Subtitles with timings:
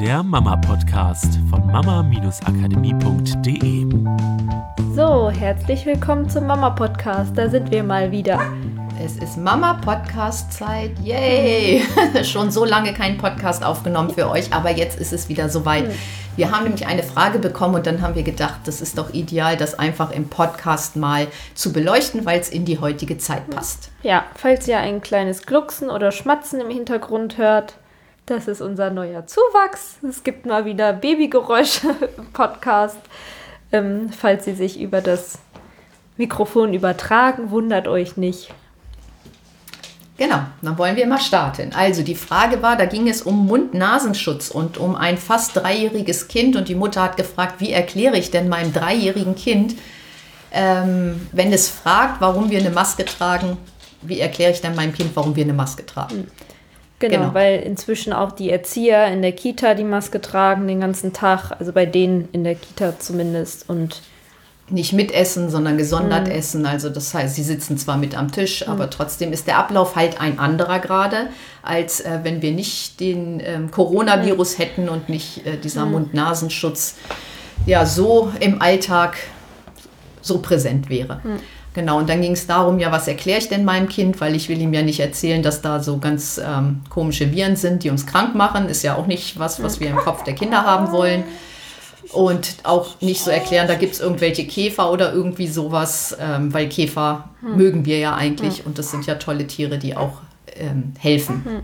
[0.00, 3.86] der Mama-Podcast von mama-akademie.de.
[4.94, 7.32] So, herzlich willkommen zum Mama-Podcast.
[7.34, 8.38] Da sind wir mal wieder.
[9.02, 10.98] Es ist Mama-Podcast-Zeit.
[11.02, 11.82] Yay!
[12.24, 15.86] Schon so lange keinen Podcast aufgenommen für euch, aber jetzt ist es wieder soweit.
[15.86, 15.94] Hm.
[16.36, 19.56] Wir haben nämlich eine Frage bekommen und dann haben wir gedacht, das ist doch ideal,
[19.56, 23.54] das einfach im Podcast mal zu beleuchten, weil es in die heutige Zeit hm.
[23.54, 23.90] passt.
[24.02, 27.78] Ja, falls ihr ein kleines Glucksen oder Schmatzen im Hintergrund hört,
[28.26, 29.96] das ist unser neuer Zuwachs.
[30.06, 32.98] Es gibt mal wieder Babygeräusche im Podcast.
[33.72, 35.38] Ähm, falls sie sich über das
[36.16, 38.52] Mikrofon übertragen, wundert euch nicht.
[40.18, 41.72] Genau, dann wollen wir mal starten.
[41.74, 46.56] Also die Frage war, da ging es um Mund-Nasenschutz und um ein fast dreijähriges Kind
[46.56, 49.74] und die Mutter hat gefragt, wie erkläre ich denn meinem dreijährigen Kind,
[50.52, 53.58] ähm, wenn es fragt, warum wir eine Maske tragen,
[54.00, 56.28] wie erkläre ich denn meinem Kind, warum wir eine Maske tragen?
[56.98, 61.12] Genau, genau, weil inzwischen auch die Erzieher in der Kita die Maske tragen den ganzen
[61.12, 64.00] Tag, also bei denen in der Kita zumindest und
[64.68, 66.32] nicht mitessen, sondern gesondert mhm.
[66.32, 66.66] essen.
[66.66, 68.72] Also das heißt, sie sitzen zwar mit am Tisch, mhm.
[68.72, 71.28] aber trotzdem ist der Ablauf halt ein anderer gerade,
[71.62, 74.62] als äh, wenn wir nicht den ähm, Coronavirus mhm.
[74.62, 75.92] hätten und nicht äh, dieser mhm.
[75.92, 76.96] Mund-Nasenschutz
[77.66, 79.18] ja so im Alltag
[80.20, 81.20] so präsent wäre.
[81.76, 84.48] Genau, und dann ging es darum, ja, was erkläre ich denn meinem Kind, weil ich
[84.48, 88.06] will ihm ja nicht erzählen, dass da so ganz ähm, komische Viren sind, die uns
[88.06, 88.70] krank machen.
[88.70, 91.24] Ist ja auch nicht was, was wir im Kopf der Kinder haben wollen
[92.12, 96.70] und auch nicht so erklären, da gibt es irgendwelche Käfer oder irgendwie sowas, ähm, weil
[96.70, 97.56] Käfer hm.
[97.58, 98.68] mögen wir ja eigentlich hm.
[98.68, 100.22] und das sind ja tolle Tiere, die auch
[100.54, 101.44] ähm, helfen.
[101.44, 101.62] Hm.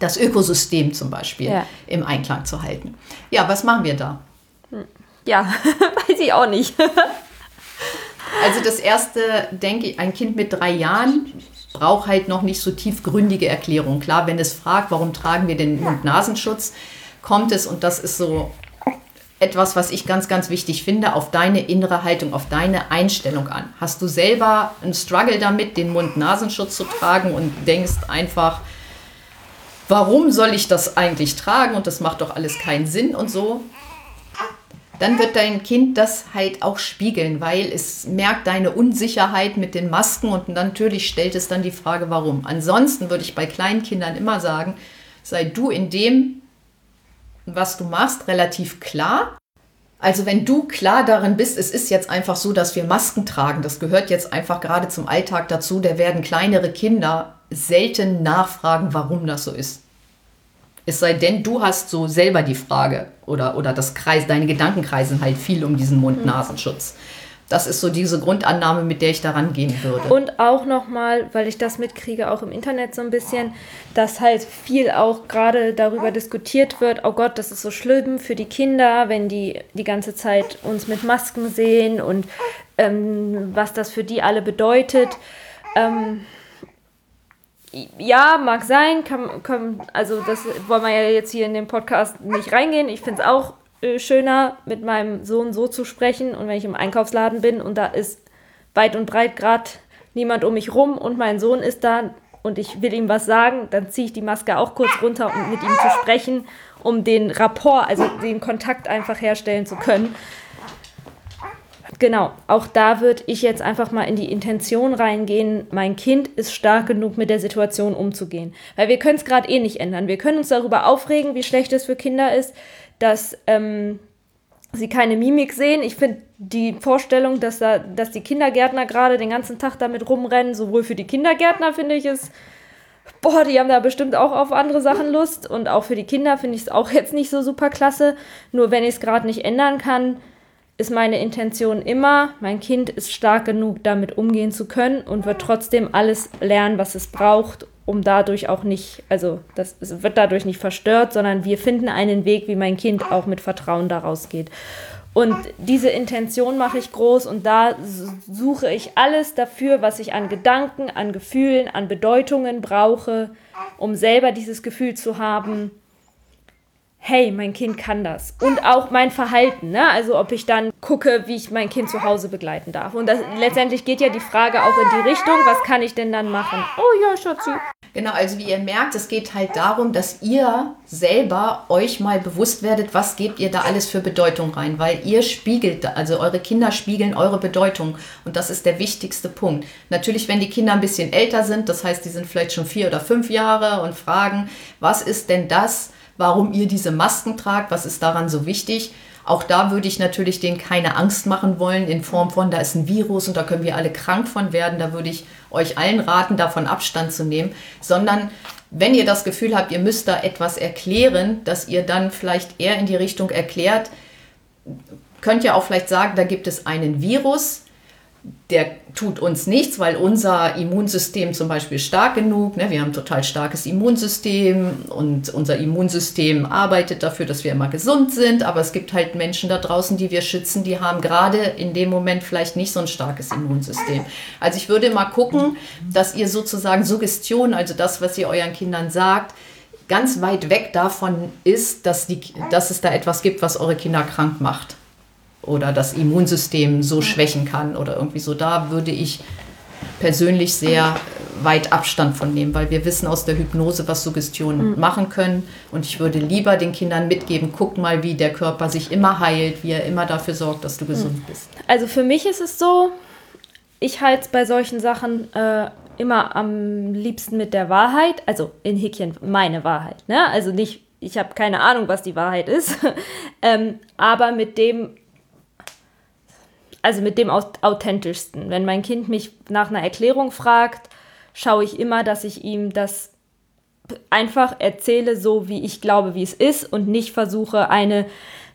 [0.00, 1.66] Das Ökosystem zum Beispiel ja.
[1.86, 2.94] im Einklang zu halten.
[3.30, 4.18] Ja, was machen wir da?
[4.70, 4.86] Hm.
[5.24, 5.44] Ja,
[6.08, 6.74] weiß ich auch nicht.
[8.44, 11.32] Also das erste, denke ich, ein Kind mit drei Jahren
[11.72, 14.00] braucht halt noch nicht so tiefgründige Erklärung.
[14.00, 16.72] Klar, wenn es fragt, warum tragen wir den Mund-Nasenschutz,
[17.22, 18.50] kommt es, und das ist so
[19.38, 23.72] etwas, was ich ganz, ganz wichtig finde, auf deine innere Haltung, auf deine Einstellung an.
[23.80, 28.60] Hast du selber einen Struggle damit, den Mund-Nasenschutz zu tragen und denkst einfach,
[29.88, 33.62] warum soll ich das eigentlich tragen und das macht doch alles keinen Sinn und so,
[35.00, 39.88] dann wird dein Kind das halt auch spiegeln, weil es merkt deine Unsicherheit mit den
[39.88, 42.42] Masken und natürlich stellt es dann die Frage, warum.
[42.44, 44.74] Ansonsten würde ich bei kleinen Kindern immer sagen,
[45.22, 46.42] sei du in dem,
[47.46, 49.38] was du machst, relativ klar.
[49.98, 53.62] Also wenn du klar darin bist, es ist jetzt einfach so, dass wir Masken tragen,
[53.62, 59.26] das gehört jetzt einfach gerade zum Alltag dazu, da werden kleinere Kinder selten nachfragen, warum
[59.26, 59.82] das so ist.
[60.86, 64.82] Es sei denn, du hast so selber die Frage oder, oder das Kreis, deine Gedanken
[64.82, 66.94] kreisen halt viel um diesen Mund-Nasenschutz.
[66.94, 67.20] Mhm.
[67.50, 70.14] Das ist so diese Grundannahme, mit der ich daran gehen würde.
[70.14, 73.54] Und auch nochmal, weil ich das mitkriege, auch im Internet so ein bisschen,
[73.92, 78.36] dass halt viel auch gerade darüber diskutiert wird, oh Gott, das ist so schlimm für
[78.36, 82.24] die Kinder, wenn die die ganze Zeit uns mit Masken sehen und
[82.78, 85.08] ähm, was das für die alle bedeutet.
[85.74, 86.20] Ähm,
[87.98, 92.20] ja, mag sein, kann, kann, also das wollen wir ja jetzt hier in den Podcast
[92.20, 92.88] nicht reingehen.
[92.88, 96.34] Ich finde es auch äh, schöner, mit meinem Sohn so zu sprechen.
[96.34, 98.20] Und wenn ich im Einkaufsladen bin und da ist
[98.74, 99.70] weit und breit gerade
[100.14, 103.68] niemand um mich rum und mein Sohn ist da und ich will ihm was sagen,
[103.70, 106.46] dann ziehe ich die Maske auch kurz runter, um mit ihm zu sprechen,
[106.82, 110.14] um den Rapport, also den Kontakt einfach herstellen zu können.
[112.00, 116.52] Genau, auch da würde ich jetzt einfach mal in die Intention reingehen, mein Kind ist
[116.52, 118.54] stark genug, mit der Situation umzugehen.
[118.74, 120.08] Weil wir können es gerade eh nicht ändern.
[120.08, 122.54] Wir können uns darüber aufregen, wie schlecht es für Kinder ist
[123.00, 123.98] dass ähm,
[124.72, 125.82] sie keine Mimik sehen.
[125.82, 130.54] Ich finde die Vorstellung, dass, da, dass die Kindergärtner gerade den ganzen Tag damit rumrennen,
[130.54, 132.30] sowohl für die Kindergärtner finde ich es,
[133.20, 136.38] boah, die haben da bestimmt auch auf andere Sachen Lust und auch für die Kinder
[136.38, 138.16] finde ich es auch jetzt nicht so super klasse.
[138.52, 140.18] Nur wenn ich es gerade nicht ändern kann,
[140.80, 145.40] ist meine Intention immer, mein Kind ist stark genug, damit umgehen zu können und wird
[145.40, 150.58] trotzdem alles lernen, was es braucht, um dadurch auch nicht, also das wird dadurch nicht
[150.58, 154.50] verstört, sondern wir finden einen Weg, wie mein Kind auch mit Vertrauen daraus geht.
[155.12, 157.74] Und diese Intention mache ich groß und da
[158.30, 163.30] suche ich alles dafür, was ich an Gedanken, an Gefühlen, an Bedeutungen brauche,
[163.76, 165.72] um selber dieses Gefühl zu haben,
[167.02, 168.34] hey, mein Kind kann das.
[168.40, 169.88] Und auch mein Verhalten, ne?
[169.88, 172.94] Also ob ich dann gucke, wie ich mein Kind zu Hause begleiten darf.
[172.94, 176.12] Und das, letztendlich geht ja die Frage auch in die Richtung, was kann ich denn
[176.12, 176.62] dann machen?
[176.76, 177.50] Oh ja, Schatzi.
[177.92, 182.62] Genau, also wie ihr merkt, es geht halt darum, dass ihr selber euch mal bewusst
[182.62, 186.70] werdet, was gebt ihr da alles für Bedeutung rein, weil ihr spiegelt, also eure Kinder
[186.70, 189.66] spiegeln eure Bedeutung und das ist der wichtigste Punkt.
[189.88, 192.86] Natürlich, wenn die Kinder ein bisschen älter sind, das heißt, die sind vielleicht schon vier
[192.86, 194.48] oder fünf Jahre und fragen,
[194.78, 195.90] was ist denn das,
[196.20, 198.92] warum ihr diese Masken tragt, was ist daran so wichtig.
[199.24, 202.74] Auch da würde ich natürlich denen keine Angst machen wollen in Form von, da ist
[202.74, 204.78] ein Virus und da können wir alle krank von werden.
[204.78, 208.30] Da würde ich euch allen raten, davon Abstand zu nehmen, sondern
[208.70, 212.78] wenn ihr das Gefühl habt, ihr müsst da etwas erklären, dass ihr dann vielleicht eher
[212.78, 213.90] in die Richtung erklärt,
[215.20, 217.62] könnt ihr auch vielleicht sagen, da gibt es einen Virus,
[218.50, 222.92] der tut uns nichts, weil unser Immunsystem zum Beispiel stark genug, ne, wir haben ein
[222.92, 228.72] total starkes Immunsystem und unser Immunsystem arbeitet dafür, dass wir immer gesund sind, aber es
[228.72, 232.56] gibt halt Menschen da draußen, die wir schützen, die haben gerade in dem Moment vielleicht
[232.56, 234.04] nicht so ein starkes Immunsystem.
[234.38, 235.56] Also ich würde mal gucken,
[235.90, 239.34] dass ihr sozusagen Suggestion, also das, was ihr euren Kindern sagt,
[239.88, 242.20] ganz weit weg davon ist, dass, die,
[242.50, 244.76] dass es da etwas gibt, was eure Kinder krank macht
[245.50, 248.34] oder das Immunsystem so schwächen kann oder irgendwie so.
[248.34, 249.20] Da würde ich
[249.98, 250.96] persönlich sehr
[251.42, 254.80] weit Abstand von nehmen, weil wir wissen aus der Hypnose, was Suggestionen mhm.
[254.80, 255.48] machen können.
[255.72, 259.62] Und ich würde lieber den Kindern mitgeben, guck mal, wie der Körper sich immer heilt,
[259.62, 261.24] wie er immer dafür sorgt, dass du gesund mhm.
[261.26, 261.48] bist.
[261.66, 262.90] Also für mich ist es so,
[263.78, 268.76] ich halte es bei solchen Sachen äh, immer am liebsten mit der Wahrheit, also in
[268.76, 269.96] Häkchen meine Wahrheit.
[270.06, 270.26] Ne?
[270.28, 272.78] Also nicht, ich habe keine Ahnung, was die Wahrheit ist,
[273.42, 274.96] ähm, aber mit dem,
[276.82, 278.50] also mit dem authentischsten.
[278.50, 280.88] Wenn mein Kind mich nach einer Erklärung fragt,
[281.34, 283.12] schaue ich immer, dass ich ihm das
[284.08, 288.06] einfach erzähle, so wie ich glaube, wie es ist und nicht versuche, eine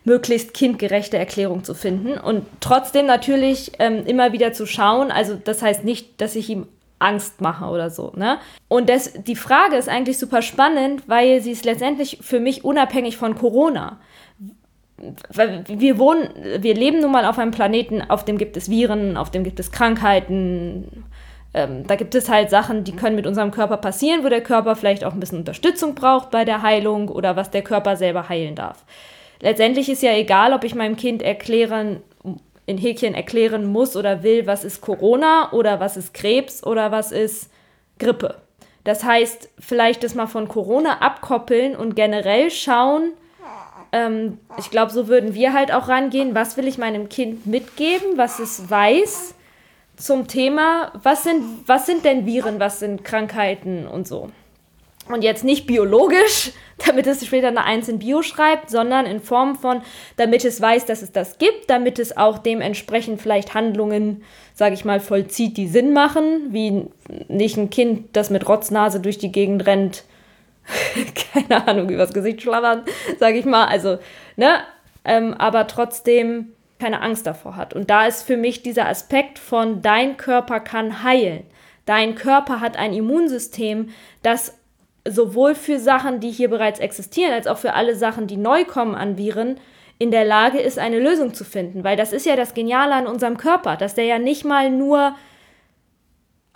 [0.04, 5.10] möglichst kindgerechte Erklärung zu finden und trotzdem natürlich ähm, immer wieder zu schauen.
[5.10, 6.68] Also das heißt nicht, dass ich ihm
[6.98, 8.12] Angst mache oder so.
[8.16, 8.38] Ne?
[8.68, 13.16] Und das, die Frage ist eigentlich super spannend, weil sie ist letztendlich für mich unabhängig
[13.16, 13.98] von Corona
[14.98, 19.30] wir wohnen, wir leben nun mal auf einem Planeten, auf dem gibt es Viren, auf
[19.30, 21.04] dem gibt es Krankheiten.
[21.52, 24.74] Ähm, da gibt es halt Sachen, die können mit unserem Körper passieren, wo der Körper
[24.74, 28.54] vielleicht auch ein bisschen Unterstützung braucht bei der Heilung oder was der Körper selber heilen
[28.54, 28.84] darf.
[29.40, 32.02] Letztendlich ist ja egal, ob ich meinem Kind erklären,
[32.64, 37.12] in Häkchen erklären muss oder will, was ist Corona oder was ist Krebs oder was
[37.12, 37.50] ist
[37.98, 38.36] Grippe.
[38.84, 43.12] Das heißt, vielleicht das mal von Corona abkoppeln und generell schauen,
[43.96, 46.34] ähm, ich glaube, so würden wir halt auch rangehen.
[46.34, 49.34] Was will ich meinem Kind mitgeben, was es weiß
[49.96, 54.28] zum Thema, was sind, was sind denn Viren, was sind Krankheiten und so.
[55.08, 56.52] Und jetzt nicht biologisch,
[56.86, 59.80] damit es später eine Eins in Bio schreibt, sondern in Form von,
[60.16, 64.22] damit es weiß, dass es das gibt, damit es auch dementsprechend vielleicht Handlungen,
[64.52, 66.88] sage ich mal, vollzieht, die Sinn machen, wie
[67.28, 70.04] nicht ein Kind, das mit Rotznase durch die Gegend rennt,
[71.32, 72.84] keine Ahnung, übers Gesicht schlabbern,
[73.18, 73.66] sage ich mal.
[73.66, 73.98] Also,
[74.36, 74.60] ne?
[75.04, 77.74] Ähm, aber trotzdem keine Angst davor hat.
[77.74, 81.44] Und da ist für mich dieser Aspekt von dein Körper kann heilen.
[81.86, 83.90] Dein Körper hat ein Immunsystem,
[84.22, 84.58] das
[85.08, 88.94] sowohl für Sachen, die hier bereits existieren, als auch für alle Sachen, die neu kommen
[88.94, 89.58] an Viren,
[89.98, 91.84] in der Lage ist, eine Lösung zu finden.
[91.84, 95.14] Weil das ist ja das Geniale an unserem Körper, dass der ja nicht mal nur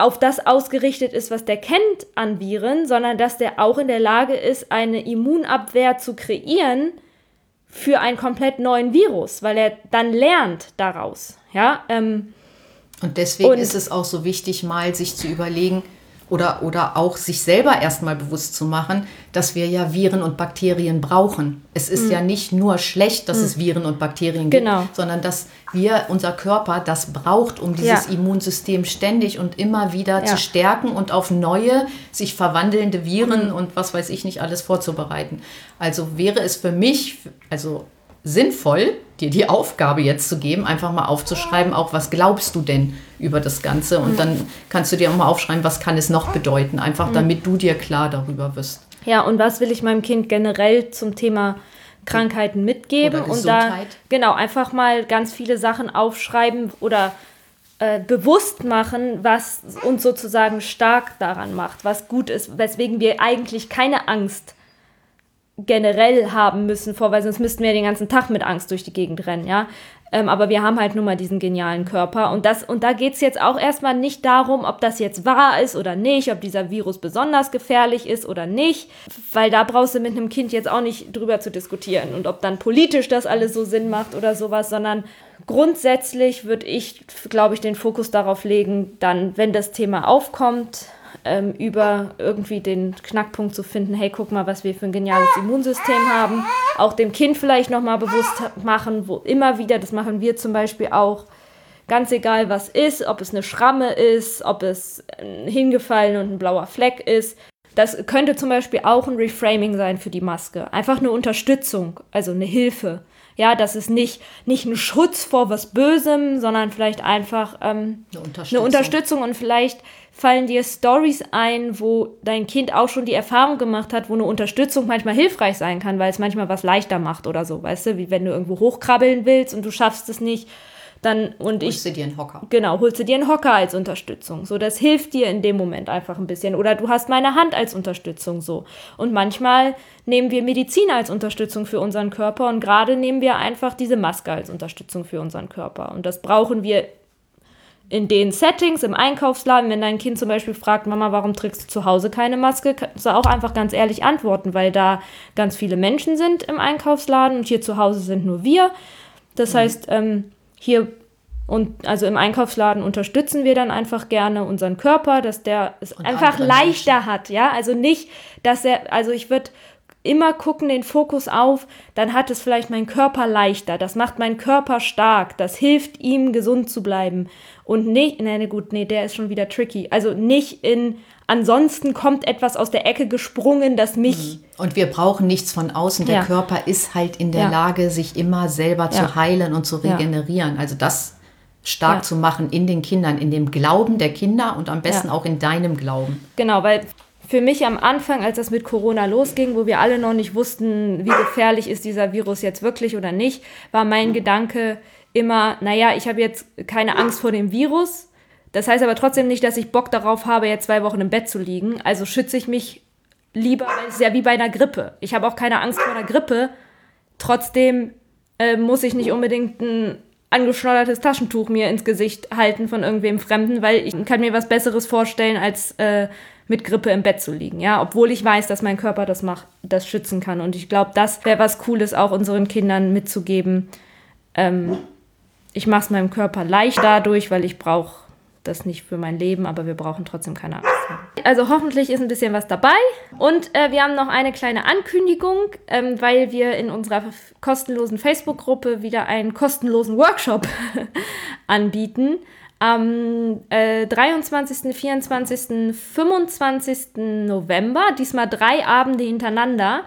[0.01, 3.99] auf das ausgerichtet ist, was der kennt an Viren, sondern dass der auch in der
[3.99, 6.91] Lage ist, eine Immunabwehr zu kreieren
[7.67, 11.37] für einen komplett neuen Virus, weil er dann lernt daraus.
[11.53, 12.33] Ja, ähm,
[13.01, 15.83] und deswegen und ist es auch so wichtig, mal sich zu überlegen,
[16.31, 21.01] oder, oder auch sich selber erstmal bewusst zu machen, dass wir ja Viren und Bakterien
[21.01, 21.61] brauchen.
[21.73, 22.11] Es ist mhm.
[22.11, 23.43] ja nicht nur schlecht, dass mhm.
[23.43, 24.83] es Viren und Bakterien genau.
[24.83, 28.13] gibt, sondern dass wir, unser Körper das braucht, um dieses ja.
[28.13, 30.25] Immunsystem ständig und immer wieder ja.
[30.25, 33.53] zu stärken und auf neue, sich verwandelnde Viren mhm.
[33.53, 35.41] und was weiß ich nicht alles vorzubereiten.
[35.79, 37.17] Also wäre es für mich,
[37.49, 37.87] also
[38.23, 42.95] sinnvoll, dir die Aufgabe jetzt zu geben, einfach mal aufzuschreiben, auch was glaubst du denn
[43.19, 44.17] über das Ganze und mhm.
[44.17, 47.13] dann kannst du dir auch mal aufschreiben, was kann es noch bedeuten, einfach mhm.
[47.13, 48.81] damit du dir klar darüber wirst.
[49.05, 51.57] Ja, und was will ich meinem Kind generell zum Thema
[52.05, 57.11] Krankheiten mitgeben und da genau einfach mal ganz viele Sachen aufschreiben oder
[57.79, 63.69] äh, bewusst machen, was uns sozusagen stark daran macht, was gut ist, weswegen wir eigentlich
[63.69, 64.60] keine Angst haben
[65.65, 68.93] generell haben müssen vor, weil sonst müssten wir den ganzen Tag mit Angst durch die
[68.93, 69.67] Gegend rennen, ja.
[70.13, 72.31] Ähm, aber wir haben halt nun mal diesen genialen Körper.
[72.31, 75.61] Und, das, und da geht es jetzt auch erstmal nicht darum, ob das jetzt wahr
[75.61, 78.89] ist oder nicht, ob dieser Virus besonders gefährlich ist oder nicht,
[79.31, 82.41] weil da brauchst du mit einem Kind jetzt auch nicht drüber zu diskutieren und ob
[82.41, 85.05] dann politisch das alles so Sinn macht oder sowas, sondern
[85.47, 90.87] grundsätzlich würde ich, glaube ich, den Fokus darauf legen, dann, wenn das Thema aufkommt,
[91.25, 95.29] ähm, über irgendwie den Knackpunkt zu finden, hey, guck mal, was wir für ein geniales
[95.37, 96.43] Immunsystem haben.
[96.77, 100.87] Auch dem Kind vielleicht nochmal bewusst machen, wo immer wieder, das machen wir zum Beispiel
[100.91, 101.25] auch,
[101.87, 105.03] ganz egal was ist, ob es eine Schramme ist, ob es
[105.45, 107.37] hingefallen und ein blauer Fleck ist,
[107.75, 110.71] Das könnte zum Beispiel auch ein Reframing sein für die Maske.
[110.73, 113.03] Einfach eine Unterstützung, also eine Hilfe.
[113.37, 118.23] Ja, das ist nicht, nicht ein Schutz vor was Bösem, sondern vielleicht einfach ähm, eine,
[118.23, 118.57] Unterstützung.
[118.57, 119.79] eine Unterstützung und vielleicht
[120.11, 124.25] fallen dir Stories ein, wo dein Kind auch schon die Erfahrung gemacht hat, wo eine
[124.25, 127.97] Unterstützung manchmal hilfreich sein kann, weil es manchmal was leichter macht oder so, weißt du,
[127.97, 130.47] wie wenn du irgendwo hochkrabbeln willst und du schaffst es nicht
[131.01, 131.91] dann und holst ich.
[131.91, 132.45] du dir einen Hocker.
[132.49, 134.45] Genau, holst du dir einen Hocker als Unterstützung.
[134.45, 136.53] So, das hilft dir in dem Moment einfach ein bisschen.
[136.53, 138.65] Oder du hast meine Hand als Unterstützung so.
[138.97, 139.75] Und manchmal
[140.05, 144.31] nehmen wir Medizin als Unterstützung für unseren Körper und gerade nehmen wir einfach diese Maske
[144.31, 145.91] als Unterstützung für unseren Körper.
[145.91, 146.87] Und das brauchen wir
[147.91, 151.67] in den Settings, im Einkaufsladen, wenn dein Kind zum Beispiel fragt, Mama, warum trägst du
[151.67, 155.01] zu Hause keine Maske, kannst du auch einfach ganz ehrlich antworten, weil da
[155.35, 158.71] ganz viele Menschen sind im Einkaufsladen und hier zu Hause sind nur wir.
[159.35, 159.57] Das mhm.
[159.57, 160.87] heißt, ähm, hier
[161.47, 166.05] und also im Einkaufsladen unterstützen wir dann einfach gerne unseren Körper, dass der es und
[166.05, 167.05] einfach leichter Menschen.
[167.05, 167.51] hat, ja.
[167.51, 168.09] Also nicht,
[168.41, 169.51] dass er, also ich würde
[170.03, 174.37] immer gucken, den Fokus auf, dann hat es vielleicht mein Körper leichter, das macht meinen
[174.37, 177.29] Körper stark, das hilft ihm gesund zu bleiben
[177.63, 180.95] und nicht, nee, gut, nee, der ist schon wieder tricky, also nicht in,
[181.27, 184.39] ansonsten kommt etwas aus der Ecke gesprungen, das mich...
[184.39, 184.43] Mhm.
[184.57, 186.23] Und wir brauchen nichts von außen, der ja.
[186.23, 187.49] Körper ist halt in der ja.
[187.49, 188.91] Lage, sich immer selber ja.
[188.91, 191.15] zu heilen und zu regenerieren, also das
[191.63, 195.25] stark zu machen in den Kindern, in dem Glauben der Kinder und am besten auch
[195.25, 196.25] in deinem Glauben.
[196.35, 196.81] Genau, weil
[197.27, 201.05] für mich am Anfang, als das mit Corona losging, wo wir alle noch nicht wussten,
[201.05, 204.77] wie gefährlich ist dieser Virus jetzt wirklich oder nicht, war mein Gedanke
[205.13, 208.09] immer, naja, ich habe jetzt keine Angst vor dem Virus.
[208.51, 211.29] Das heißt aber trotzdem nicht, dass ich Bock darauf habe, jetzt zwei Wochen im Bett
[211.29, 211.81] zu liegen.
[211.81, 212.81] Also schütze ich mich
[213.33, 214.97] lieber, weil es ist ja wie bei einer Grippe.
[214.99, 216.49] Ich habe auch keine Angst vor einer Grippe.
[217.17, 217.93] Trotzdem
[218.39, 219.97] äh, muss ich nicht unbedingt ein
[220.31, 224.87] angeschnoddertes Taschentuch mir ins Gesicht halten von irgendwem Fremden, weil ich kann mir was Besseres
[224.87, 226.07] vorstellen, als äh,
[226.51, 229.47] mit Grippe im Bett zu liegen, ja, obwohl ich weiß, dass mein Körper das macht,
[229.63, 230.41] das schützen kann.
[230.41, 233.69] Und ich glaube, das wäre was Cooles, auch unseren Kindern mitzugeben.
[234.35, 234.77] Ähm,
[235.53, 238.01] ich mache es meinem Körper leicht dadurch, weil ich brauche
[238.43, 240.67] das nicht für mein Leben, aber wir brauchen trotzdem keine Angst.
[241.23, 242.75] Also hoffentlich ist ein bisschen was dabei.
[243.17, 247.01] Und äh, wir haben noch eine kleine Ankündigung, ähm, weil wir in unserer
[247.39, 250.49] kostenlosen Facebook-Gruppe wieder einen kostenlosen Workshop
[251.47, 252.17] anbieten
[252.61, 256.77] am äh, 23., 24., 25.
[256.95, 259.83] November, diesmal drei Abende hintereinander,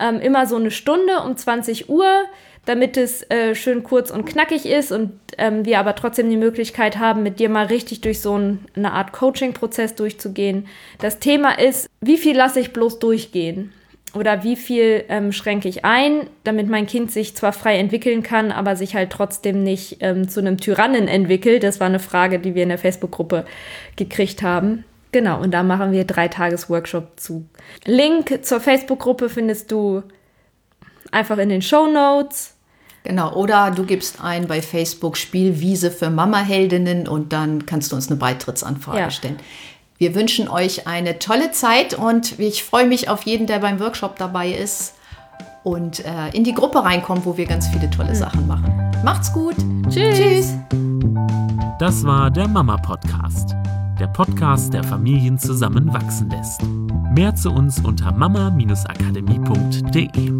[0.00, 2.24] ähm, immer so eine Stunde um 20 Uhr,
[2.64, 6.98] damit es äh, schön kurz und knackig ist und ähm, wir aber trotzdem die Möglichkeit
[6.98, 10.66] haben, mit dir mal richtig durch so ein, eine Art Coaching-Prozess durchzugehen.
[10.98, 13.72] Das Thema ist, wie viel lasse ich bloß durchgehen?
[14.16, 18.50] Oder wie viel ähm, schränke ich ein, damit mein Kind sich zwar frei entwickeln kann,
[18.50, 21.62] aber sich halt trotzdem nicht ähm, zu einem Tyrannen entwickelt.
[21.62, 23.44] Das war eine Frage, die wir in der Facebook-Gruppe
[23.96, 24.84] gekriegt haben.
[25.12, 27.46] Genau, und da machen wir drei Tages Workshop zu.
[27.84, 30.02] Link zur Facebook-Gruppe findest du
[31.10, 32.54] einfach in den Show Notes.
[33.04, 38.08] Genau, oder du gibst ein bei Facebook Spielwiese für Mama-Heldinnen und dann kannst du uns
[38.08, 39.10] eine Beitrittsanfrage ja.
[39.10, 39.36] stellen.
[39.98, 44.18] Wir wünschen euch eine tolle Zeit und ich freue mich auf jeden, der beim Workshop
[44.18, 44.92] dabei ist
[45.64, 48.92] und äh, in die Gruppe reinkommt, wo wir ganz viele tolle Sachen machen.
[49.04, 49.56] Macht's gut.
[49.88, 50.18] Tschüss.
[50.18, 50.54] Tschüss.
[51.78, 53.54] Das war der Mama Podcast.
[53.98, 56.60] Der Podcast, der Familien zusammenwachsen lässt.
[57.14, 60.32] Mehr zu uns unter mama-akademie.de.